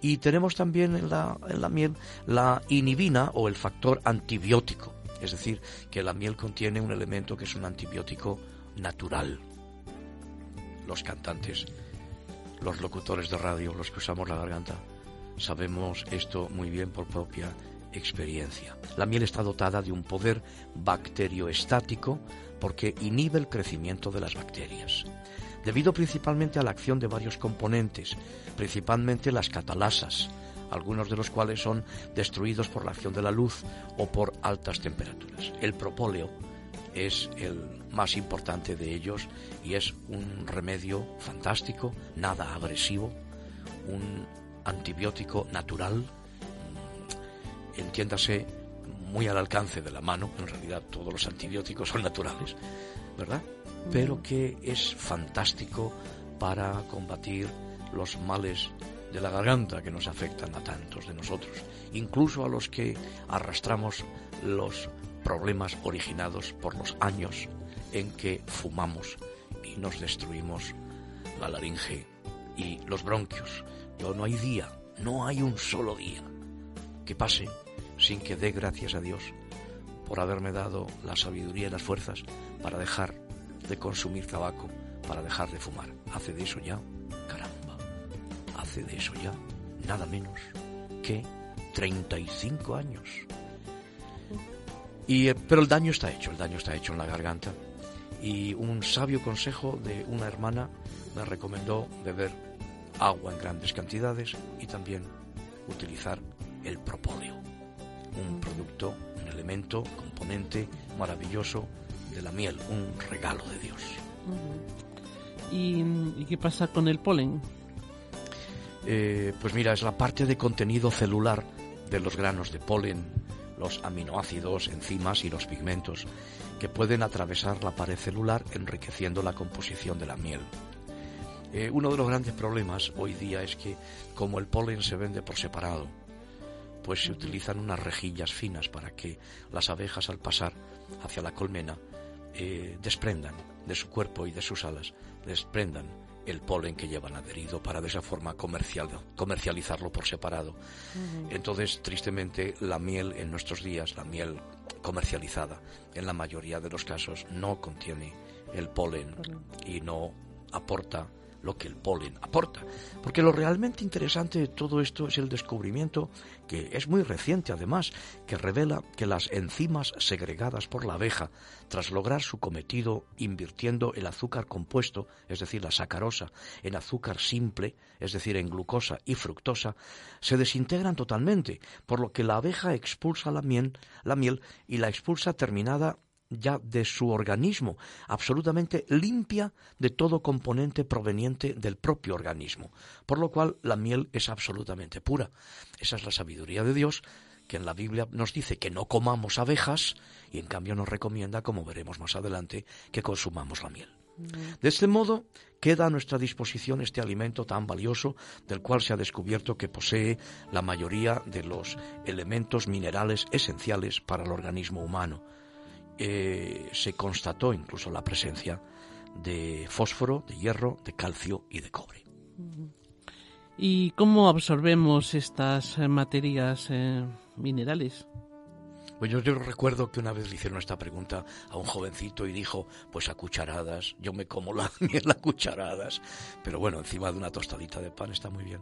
[0.00, 1.92] Y tenemos también en la, en la miel
[2.26, 7.44] la inhibina o el factor antibiótico, es decir, que la miel contiene un elemento que
[7.44, 8.40] es un antibiótico
[8.76, 9.38] natural.
[10.86, 11.66] Los cantantes,
[12.62, 14.76] los locutores de radio, los que usamos la garganta,
[15.36, 17.54] sabemos esto muy bien por propia
[17.92, 18.74] experiencia.
[18.96, 20.42] La miel está dotada de un poder
[20.74, 22.18] bacterioestático
[22.58, 25.04] porque inhibe el crecimiento de las bacterias
[25.66, 28.16] debido principalmente a la acción de varios componentes,
[28.56, 30.30] principalmente las catalasas,
[30.70, 33.64] algunos de los cuales son destruidos por la acción de la luz
[33.98, 35.52] o por altas temperaturas.
[35.60, 36.30] El propóleo
[36.94, 39.26] es el más importante de ellos
[39.64, 43.10] y es un remedio fantástico, nada agresivo,
[43.88, 44.24] un
[44.64, 48.46] antibiótico natural, mm, entiéndase
[49.10, 52.54] muy al alcance de la mano, en realidad todos los antibióticos son naturales,
[53.18, 53.42] ¿verdad?
[53.90, 55.92] Pero que es fantástico
[56.38, 57.48] para combatir
[57.92, 58.70] los males
[59.12, 61.56] de la garganta que nos afectan a tantos de nosotros,
[61.92, 62.96] incluso a los que
[63.28, 64.04] arrastramos
[64.44, 64.90] los
[65.24, 67.48] problemas originados por los años
[67.92, 69.16] en que fumamos
[69.64, 70.74] y nos destruimos
[71.40, 72.06] la laringe
[72.56, 73.64] y los bronquios.
[73.98, 74.68] Yo no hay día,
[74.98, 76.22] no hay un solo día
[77.04, 77.48] que pase
[77.98, 79.22] sin que dé gracias a Dios
[80.06, 82.22] por haberme dado la sabiduría y las fuerzas
[82.62, 83.25] para dejar
[83.68, 84.68] de consumir tabaco,
[85.06, 85.88] para dejar de fumar.
[86.12, 86.78] Hace de eso ya,
[87.28, 87.76] caramba,
[88.56, 89.32] hace de eso ya
[89.86, 90.38] nada menos
[91.02, 91.22] que
[91.74, 93.08] 35 años.
[95.06, 97.52] Y, eh, pero el daño está hecho, el daño está hecho en la garganta.
[98.20, 100.68] Y un sabio consejo de una hermana
[101.14, 102.30] me recomendó beber
[102.98, 105.04] agua en grandes cantidades y también
[105.68, 106.18] utilizar
[106.64, 107.34] el propóleo,
[108.26, 111.66] un producto, un elemento, componente maravilloso
[112.16, 113.82] de la miel, un regalo de Dios.
[115.52, 115.82] ¿Y,
[116.20, 117.40] y qué pasa con el polen?
[118.86, 121.44] Eh, pues mira, es la parte de contenido celular
[121.90, 123.04] de los granos de polen,
[123.58, 126.06] los aminoácidos, enzimas y los pigmentos,
[126.58, 130.40] que pueden atravesar la pared celular enriqueciendo la composición de la miel.
[131.52, 133.76] Eh, uno de los grandes problemas hoy día es que
[134.14, 135.86] como el polen se vende por separado,
[136.82, 139.18] pues se utilizan unas rejillas finas para que
[139.52, 140.52] las abejas al pasar
[141.02, 141.76] hacia la colmena
[142.38, 143.34] eh, desprendan
[143.66, 145.86] de su cuerpo y de sus alas, desprendan
[146.26, 150.56] el polen que llevan adherido para de esa forma comercial, comercializarlo por separado.
[151.30, 154.40] Entonces, tristemente, la miel en nuestros días, la miel
[154.82, 155.60] comercializada,
[155.94, 158.12] en la mayoría de los casos no contiene
[158.54, 159.14] el polen
[159.64, 160.12] y no
[160.52, 161.08] aporta
[161.46, 162.60] lo que el polen aporta.
[163.02, 166.10] Porque lo realmente interesante de todo esto es el descubrimiento,
[166.48, 167.92] que es muy reciente además,
[168.26, 171.30] que revela que las enzimas segregadas por la abeja,
[171.68, 176.32] tras lograr su cometido invirtiendo el azúcar compuesto, es decir, la sacarosa,
[176.62, 179.76] en azúcar simple, es decir, en glucosa y fructosa,
[180.20, 184.88] se desintegran totalmente, por lo que la abeja expulsa la miel, la miel y la
[184.88, 185.98] expulsa terminada
[186.30, 187.76] ya de su organismo,
[188.08, 192.70] absolutamente limpia de todo componente proveniente del propio organismo,
[193.06, 195.30] por lo cual la miel es absolutamente pura.
[195.78, 197.02] Esa es la sabiduría de Dios,
[197.46, 199.94] que en la Biblia nos dice que no comamos abejas
[200.32, 203.88] y en cambio nos recomienda, como veremos más adelante, que consumamos la miel.
[204.62, 205.26] De este modo,
[205.60, 208.16] queda a nuestra disposición este alimento tan valioso
[208.48, 210.18] del cual se ha descubierto que posee
[210.50, 215.35] la mayoría de los elementos minerales esenciales para el organismo humano
[215.98, 218.60] eh, se constató incluso la presencia
[219.22, 222.04] de fósforo, de hierro, de calcio y de cobre.
[223.56, 227.04] ¿Y cómo absorbemos estas eh, materias eh,
[227.36, 228.06] minerales?
[228.98, 232.32] Pues yo, yo, recuerdo que una vez le hicieron esta pregunta a un jovencito y
[232.32, 236.00] dijo, pues a cucharadas, yo me como la miel a cucharadas,
[236.42, 238.60] pero bueno, encima de una tostadita de pan está muy bien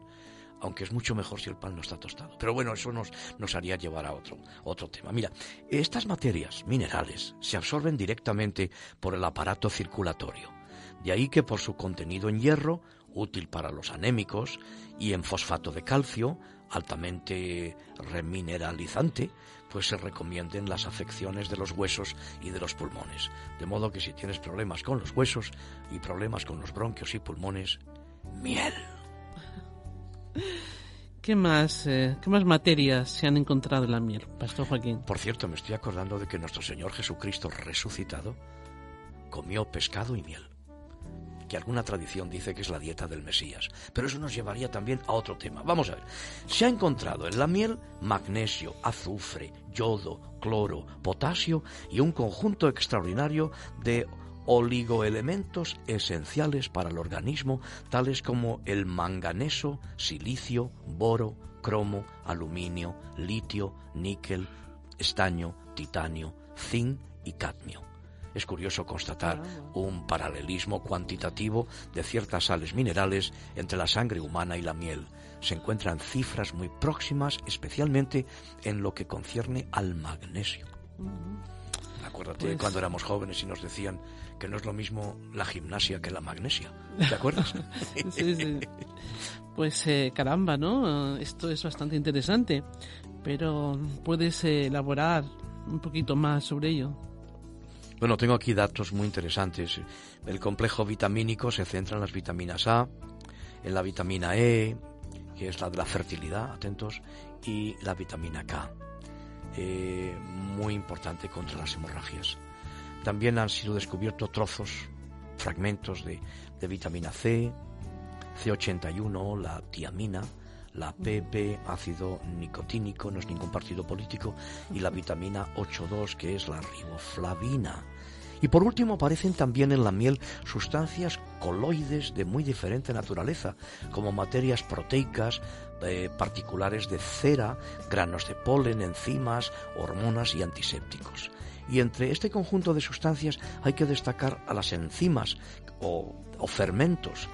[0.65, 2.37] aunque es mucho mejor si el pan no está tostado.
[2.39, 5.13] Pero bueno, eso nos, nos haría llevar a otro, otro tema.
[5.13, 5.31] Mira,
[5.69, 10.51] estas materias minerales se absorben directamente por el aparato circulatorio.
[11.03, 12.81] De ahí que por su contenido en hierro,
[13.13, 14.59] útil para los anémicos,
[14.99, 16.39] y en fosfato de calcio,
[16.71, 19.31] altamente remineralizante,
[19.69, 23.31] pues se recomienden las afecciones de los huesos y de los pulmones.
[23.61, 25.51] De modo que si tienes problemas con los huesos
[25.91, 27.81] y problemas con los bronquios y pulmones,
[28.41, 28.94] miel.
[31.25, 34.99] ¿Qué más, eh, ¿Qué más materias se han encontrado en la miel, Pastor Joaquín?
[35.07, 38.37] Por cierto, me estoy acordando de que nuestro Señor Jesucristo resucitado
[39.31, 40.47] comió pescado y miel,
[41.49, 45.01] que alguna tradición dice que es la dieta del Mesías, pero eso nos llevaría también
[45.07, 45.63] a otro tema.
[45.63, 46.05] Vamos a ver,
[46.47, 53.51] se ha encontrado en la miel magnesio, azufre, yodo, cloro, potasio y un conjunto extraordinario
[53.83, 54.07] de
[54.47, 64.47] oligoelementos esenciales para el organismo, tales como el manganeso, silicio, boro, cromo, aluminio, litio, níquel,
[64.99, 67.83] estaño, titanio, zinc y cadmio.
[68.35, 69.41] Es curioso constatar
[69.75, 75.07] un paralelismo cuantitativo de ciertas sales minerales entre la sangre humana y la miel.
[75.41, 78.27] Se encuentran cifras muy próximas, especialmente
[78.65, 80.67] en lo que concierne al magnesio.
[82.05, 84.01] Acuérdate pues cuando éramos jóvenes y nos decían
[84.39, 86.73] que no es lo mismo la gimnasia que la magnesia.
[86.99, 87.55] ¿Te acuerdas?
[88.11, 88.61] sí, sí.
[89.55, 91.17] Pues eh, caramba, ¿no?
[91.17, 92.63] Esto es bastante interesante,
[93.23, 95.25] pero puedes eh, elaborar
[95.67, 96.93] un poquito más sobre ello.
[98.01, 99.81] Bueno, tengo aquí datos muy interesantes.
[100.27, 102.89] El complejo vitamínico se centra en las vitaminas A,
[103.63, 104.77] en la vitamina E,
[105.37, 107.01] que es la de la fertilidad, atentos,
[107.45, 108.71] y la vitamina K,
[109.57, 110.15] eh,
[110.57, 112.37] muy importante contra las hemorragias.
[113.05, 114.71] También han sido descubiertos trozos,
[115.37, 116.19] fragmentos de,
[116.67, 117.53] vitamina C,
[118.43, 120.23] C81, la tiamina,
[120.73, 124.35] la PP, ácido nicotínico, no es ningún partido político,
[124.73, 127.85] y la vitamina 8.2, que es la riboflavina.
[128.41, 133.55] Y por último aparecen también en la miel sustancias coloides de muy diferente naturaleza,
[133.93, 135.43] como materias proteicas,
[135.83, 137.59] eh, particulares de cera,
[137.91, 141.31] granos de polen, enzimas, hormonas y antisépticos.
[141.69, 145.37] Y entre este conjunto de sustancias hay que destacar a las enzimas
[145.81, 146.15] o,
[146.47, 147.29] fermentos,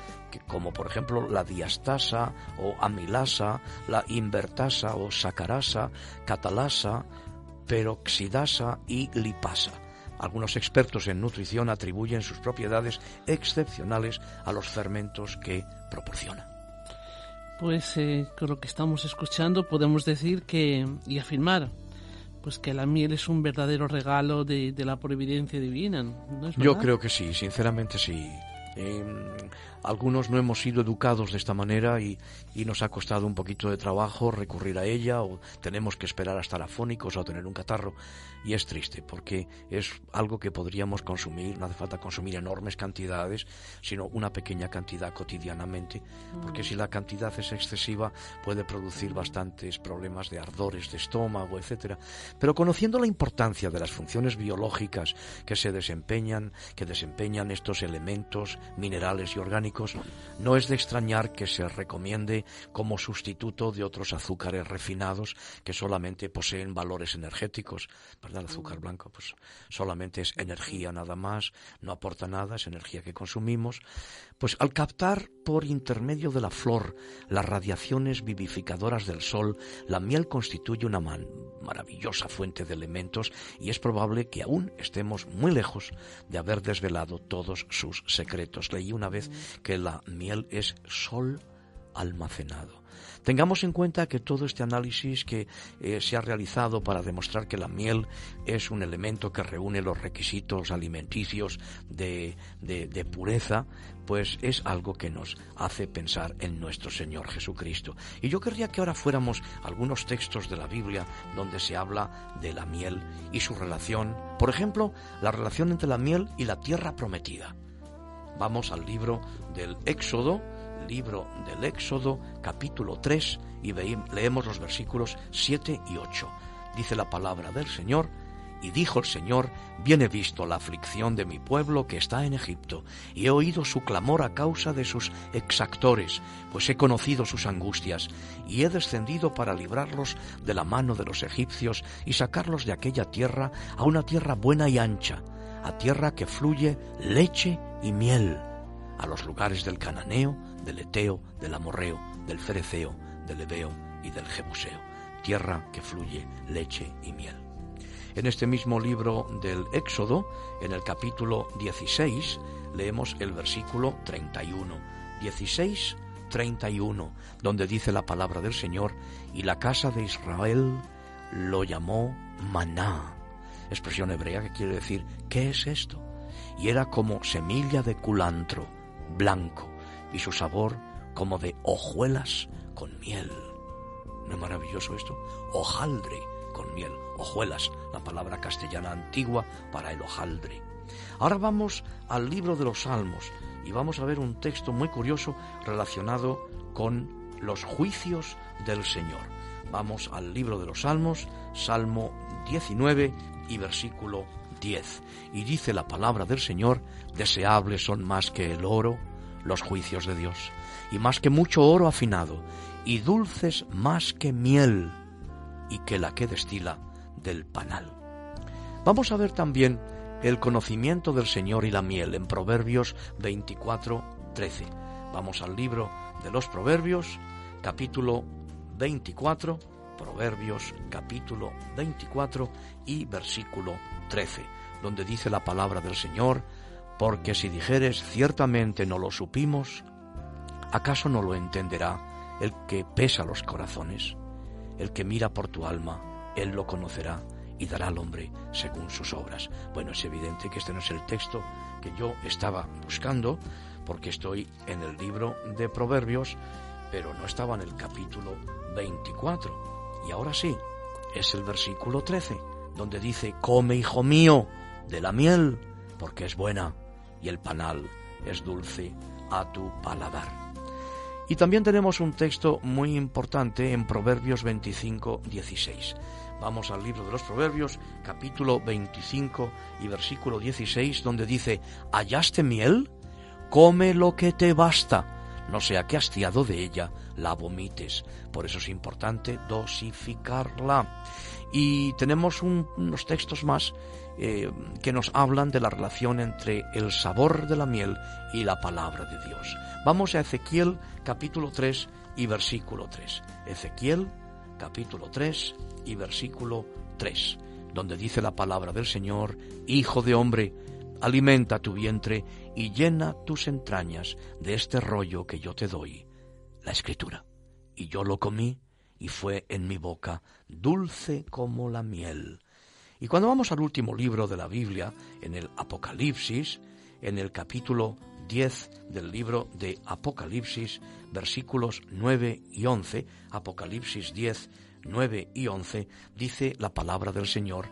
[0.47, 5.91] como por ejemplo la diastasa o amilasa, la invertasa o sacarasa,
[6.25, 7.05] catalasa,
[7.67, 9.73] peroxidasa y lipasa.
[10.21, 16.47] Algunos expertos en nutrición atribuyen sus propiedades excepcionales a los fermentos que proporciona.
[17.59, 21.71] Pues eh, con lo que estamos escuchando podemos decir que y afirmar
[22.43, 26.05] pues que la miel es un verdadero regalo de, la providencia divina.
[26.57, 28.31] Yo creo que sí, sinceramente sí.
[28.77, 29.27] Em,
[29.83, 32.19] algunos no hemos sido educados de esta manera y,
[32.55, 36.39] y, nos ha costado un poquito de trabajo recurrir a ella o tenemos que esperar
[36.39, 37.95] a estar afónicos o tener un catarro
[38.45, 43.47] y es triste porque es algo que podríamos consumir, no hace falta consumir enormes cantidades,
[43.83, 46.03] sino una pequeña cantidad cotidianamente,
[46.43, 48.13] porque si la cantidad es excesiva
[48.45, 51.99] puede producir bastantes problemas de ardores de estómago, etcétera.
[52.39, 55.15] Pero conociendo la importancia de las funciones biológicas
[55.45, 59.95] que se desempeñan, que desempeñan estos elementos minerales y orgánicos,
[60.39, 66.29] no es de extrañar que se recomiende como sustituto de otros azúcares refinados que solamente
[66.29, 67.89] poseen valores energéticos
[68.39, 69.35] el azúcar blanco pues
[69.69, 73.81] solamente es energía nada más, no aporta nada, es energía que consumimos.
[74.39, 76.95] Pues al captar por intermedio de la flor
[77.29, 79.57] las radiaciones vivificadoras del sol,
[79.89, 85.53] la miel constituye una maravillosa fuente de elementos y es probable que aún estemos muy
[85.53, 85.93] lejos
[86.29, 88.73] de haber desvelado todos sus secretos.
[88.73, 89.31] Leí una vez
[89.63, 91.41] que la miel es sol
[91.95, 92.80] almacenado.
[93.25, 95.47] Tengamos en cuenta que todo este análisis que
[95.81, 98.07] eh, se ha realizado para demostrar que la miel
[98.47, 101.59] es un elemento que reúne los requisitos alimenticios
[101.89, 103.67] de, de pureza,
[104.07, 107.95] pues es algo que nos hace pensar en nuestro Señor Jesucristo.
[108.21, 111.07] Y yo querría que ahora fuéramos algunos textos de la Biblia
[111.37, 113.01] donde se habla de la miel
[113.33, 114.93] y su relación, por ejemplo,
[115.23, 117.55] la relación entre la miel y la tierra prometida.
[118.39, 119.21] Vamos al libro
[119.55, 120.41] del Éxodo,
[120.89, 126.29] libro del Éxodo, capítulo 3, y leemos los versículos 7 y 8.
[126.77, 128.09] Dice la palabra del Señor,
[128.63, 129.51] y dijo el Señor,
[129.83, 133.65] bien he visto la aflicción de mi pueblo que está en Egipto, y he oído
[133.65, 136.21] su clamor a causa de sus exactores,
[136.53, 138.09] pues he conocido sus angustias,
[138.47, 143.07] y he descendido para librarlos de la mano de los egipcios y sacarlos de aquella
[143.11, 145.23] tierra a una tierra buena y ancha,
[145.65, 148.39] a tierra que fluye leche y miel,
[148.99, 152.95] a los lugares del cananeo, del Eteo, del Amorreo, del Fereceo,
[153.27, 153.71] del Ebeo
[154.03, 154.79] y del Jebuseo,
[155.23, 157.37] tierra que fluye leche y miel.
[158.15, 160.27] En este mismo libro del Éxodo,
[160.63, 162.41] en el capítulo 16,
[162.75, 165.01] leemos el versículo 31.
[165.21, 165.97] 16,
[166.31, 168.95] 31, donde dice la palabra del Señor,
[169.35, 170.81] y la casa de Israel
[171.33, 172.17] lo llamó
[172.51, 173.15] maná,
[173.71, 176.03] expresión hebrea que quiere decir, ¿qué es esto?
[176.59, 178.67] Y era como semilla de culantro,
[179.17, 179.70] blanco,
[180.13, 180.77] y su sabor
[181.15, 183.31] como de hojuelas con miel.
[184.27, 185.17] ¿No es maravilloso esto?
[185.53, 186.19] Hojaldre
[186.53, 190.63] con miel, hojuelas, la palabra castellana antigua para el hojaldre.
[191.19, 193.31] Ahora vamos al libro de los Salmos
[193.65, 195.35] y vamos a ver un texto muy curioso
[195.65, 197.09] relacionado con
[197.41, 198.37] los juicios
[198.67, 199.21] del Señor.
[199.71, 202.13] Vamos al libro de los Salmos, Salmo
[202.49, 203.13] 19
[203.49, 204.25] y versículo
[204.61, 205.03] 10.
[205.33, 206.81] Y dice la palabra del Señor,
[207.15, 208.99] deseables son más que el oro
[209.45, 210.51] los juicios de Dios,
[210.91, 212.43] y más que mucho oro afinado,
[212.85, 214.91] y dulces más que miel,
[215.71, 216.79] y que la que destila
[217.23, 217.93] del panal.
[218.85, 219.79] Vamos a ver también
[220.23, 224.67] el conocimiento del Señor y la miel en Proverbios 24, 13.
[225.13, 225.91] Vamos al libro
[226.23, 227.19] de los Proverbios,
[227.63, 228.25] capítulo
[228.77, 229.59] 24,
[229.97, 232.51] Proverbios capítulo 24
[232.87, 233.75] y versículo
[234.09, 234.43] 13,
[234.83, 236.43] donde dice la palabra del Señor,
[237.01, 239.83] porque si dijeres ciertamente no lo supimos,
[240.71, 244.19] ¿acaso no lo entenderá el que pesa los corazones?
[244.79, 247.23] El que mira por tu alma, él lo conocerá
[247.59, 249.49] y dará al hombre según sus obras.
[249.73, 251.43] Bueno, es evidente que este no es el texto
[251.81, 253.39] que yo estaba buscando,
[253.87, 256.37] porque estoy en el libro de Proverbios,
[256.93, 258.37] pero no estaba en el capítulo
[258.77, 260.05] 24.
[260.07, 260.55] Y ahora sí,
[261.15, 262.39] es el versículo 13,
[262.77, 264.47] donde dice, come, hijo mío,
[264.87, 265.59] de la miel,
[265.99, 266.75] porque es buena
[267.23, 267.89] y el panal
[268.25, 268.93] es dulce
[269.31, 270.51] a tu paladar.
[271.29, 275.95] Y también tenemos un texto muy importante en Proverbios 25, 16.
[276.41, 281.61] Vamos al libro de los Proverbios, capítulo 25 y versículo 16, donde dice,
[281.93, 282.91] ¿hallaste miel?
[283.49, 288.05] Come lo que te basta, no sea que hastiado de ella la vomites.
[288.33, 291.05] Por eso es importante dosificarla.
[291.53, 293.75] Y tenemos unos textos más
[294.23, 294.53] eh,
[294.83, 297.97] que nos hablan de la relación entre el sabor de la miel
[298.35, 299.57] y la palabra de Dios.
[299.87, 303.23] Vamos a Ezequiel capítulo 3 y versículo 3.
[303.47, 304.09] Ezequiel
[304.59, 305.55] capítulo 3
[305.87, 306.67] y versículo
[306.99, 307.39] 3,
[307.73, 310.53] donde dice la palabra del Señor, Hijo de hombre,
[311.01, 312.23] alimenta tu vientre
[312.55, 316.07] y llena tus entrañas de este rollo que yo te doy,
[316.63, 317.25] la escritura.
[317.75, 318.61] Y yo lo comí
[318.99, 322.41] y fue en mi boca dulce como la miel.
[323.01, 324.93] Y cuando vamos al último libro de la Biblia,
[325.23, 326.61] en el Apocalipsis,
[327.01, 327.97] en el capítulo
[328.29, 334.51] 10 del libro de Apocalipsis, versículos 9 y 11, Apocalipsis 10,
[334.85, 337.69] 9 y 11, dice la palabra del Señor,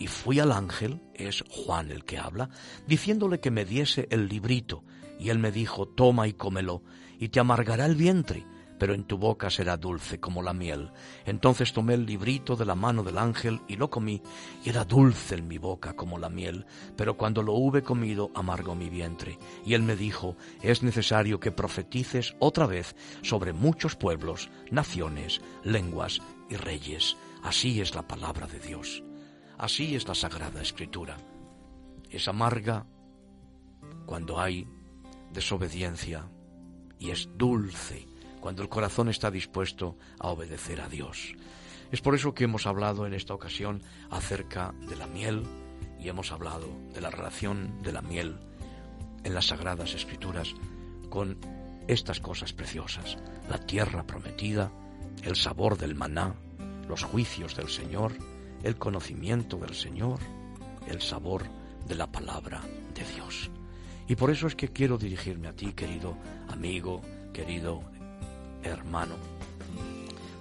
[0.00, 2.50] y fui al ángel, es Juan el que habla,
[2.88, 4.82] diciéndole que me diese el librito,
[5.16, 6.82] y él me dijo, toma y cómelo,
[7.20, 8.44] y te amargará el vientre,
[8.82, 10.90] pero en tu boca será dulce como la miel.
[11.24, 14.20] Entonces tomé el librito de la mano del ángel y lo comí,
[14.64, 16.66] y era dulce en mi boca como la miel,
[16.96, 19.38] pero cuando lo hube comido amargó mi vientre.
[19.64, 26.20] Y él me dijo, es necesario que profetices otra vez sobre muchos pueblos, naciones, lenguas
[26.50, 27.16] y reyes.
[27.44, 29.04] Así es la palabra de Dios.
[29.58, 31.18] Así es la sagrada escritura.
[32.10, 32.84] Es amarga
[34.06, 34.66] cuando hay
[35.30, 36.28] desobediencia
[36.98, 38.10] y es dulce
[38.42, 41.32] cuando el corazón está dispuesto a obedecer a Dios.
[41.92, 45.44] Es por eso que hemos hablado en esta ocasión acerca de la miel
[46.00, 48.36] y hemos hablado de la relación de la miel
[49.22, 50.54] en las sagradas escrituras
[51.08, 51.38] con
[51.86, 53.16] estas cosas preciosas,
[53.48, 54.72] la tierra prometida,
[55.22, 56.34] el sabor del maná,
[56.88, 58.12] los juicios del Señor,
[58.64, 60.18] el conocimiento del Señor,
[60.88, 61.44] el sabor
[61.86, 62.60] de la palabra
[62.92, 63.50] de Dios.
[64.08, 66.16] Y por eso es que quiero dirigirme a ti, querido
[66.48, 67.91] amigo, querido
[68.62, 69.16] hermano,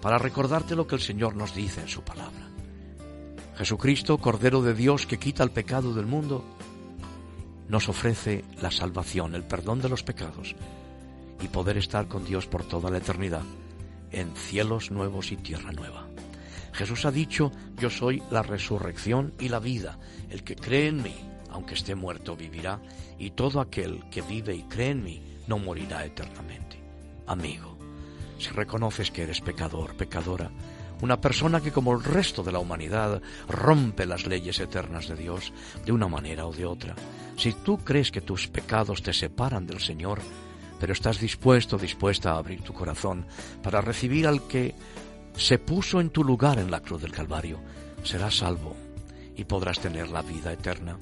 [0.02, 2.50] para recordarte lo que el Señor nos dice en su palabra.
[3.56, 6.44] Jesucristo, Cordero de Dios que quita el pecado del mundo,
[7.68, 10.56] nos ofrece la salvación, el perdón de los pecados
[11.42, 13.44] y poder estar con Dios por toda la eternidad
[14.12, 16.08] en cielos nuevos y tierra nueva.
[16.74, 19.98] Jesús ha dicho, yo soy la resurrección y la vida.
[20.30, 21.16] El que cree en mí,
[21.50, 22.82] aunque esté muerto, vivirá,
[23.20, 26.80] y todo aquel que vive y cree en mí, no morirá eternamente.
[27.28, 27.78] Amigo,
[28.42, 30.52] si reconoces que eres pecador, pecadora,
[31.02, 35.52] una persona que como el resto de la humanidad rompe las leyes eternas de Dios
[35.86, 36.96] de una manera o de otra,
[37.38, 40.20] si tú crees que tus pecados te separan del Señor,
[40.80, 43.26] pero estás dispuesto, dispuesta a abrir tu corazón
[43.64, 44.76] para recibir al que
[45.36, 47.60] se puso en tu lugar en la cruz del Calvario,
[48.04, 48.76] serás salvo
[49.36, 51.00] y podrás tener la vida eterna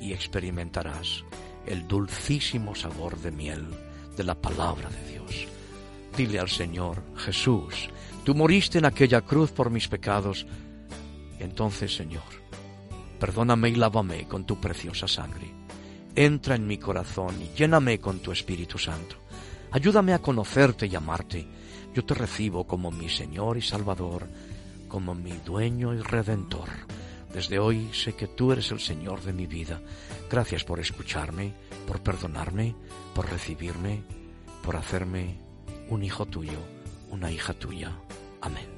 [0.00, 1.24] y experimentarás
[1.66, 3.66] el dulcísimo sabor de miel
[4.16, 5.53] de la palabra de Dios.
[6.16, 7.90] Dile al Señor, Jesús,
[8.22, 10.46] tú moriste en aquella cruz por mis pecados.
[11.40, 12.22] Entonces, Señor,
[13.18, 15.50] perdóname y lávame con tu preciosa sangre.
[16.14, 19.16] Entra en mi corazón y lléname con tu Espíritu Santo.
[19.72, 21.44] Ayúdame a conocerte y amarte.
[21.92, 24.28] Yo te recibo como mi Señor y Salvador,
[24.86, 26.68] como mi dueño y redentor.
[27.32, 29.80] Desde hoy sé que tú eres el Señor de mi vida.
[30.30, 31.52] Gracias por escucharme,
[31.88, 32.76] por perdonarme,
[33.16, 34.04] por recibirme,
[34.62, 35.43] por hacerme
[35.88, 36.58] un hijo tuyo,
[37.10, 37.92] una hija tuya.
[38.40, 38.73] Amén.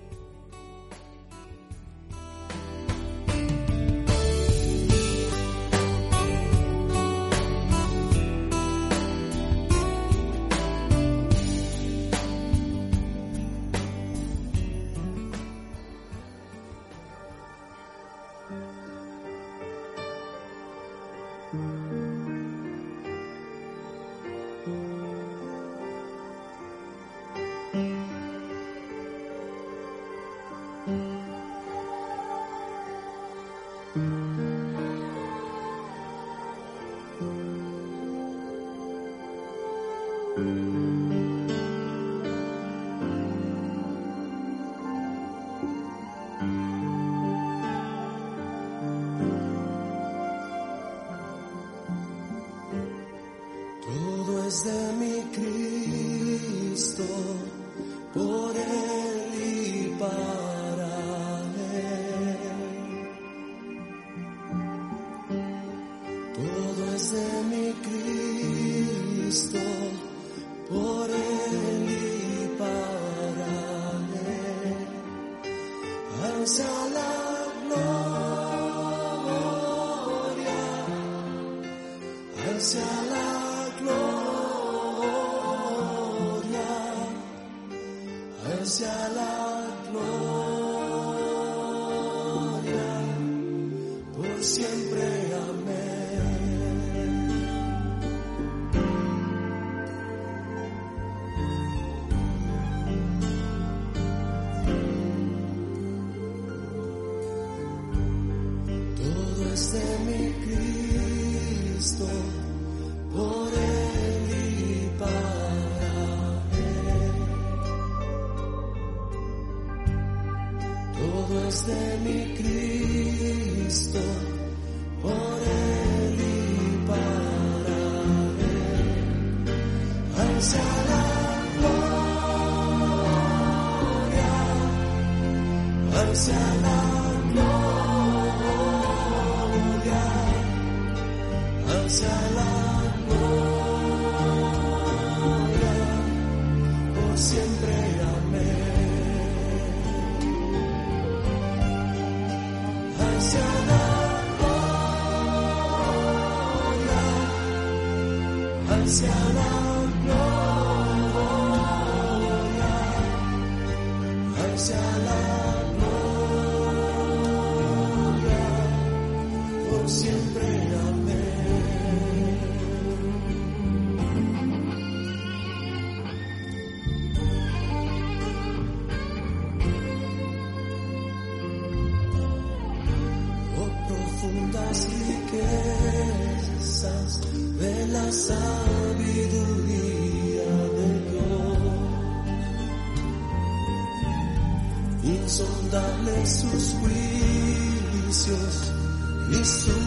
[199.28, 199.85] Y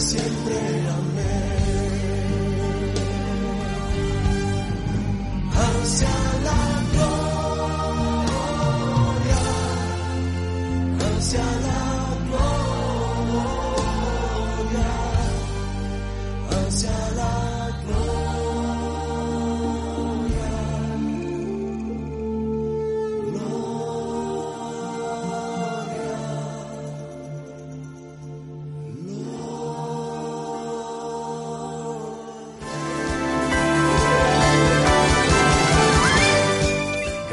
[0.00, 1.09] siempre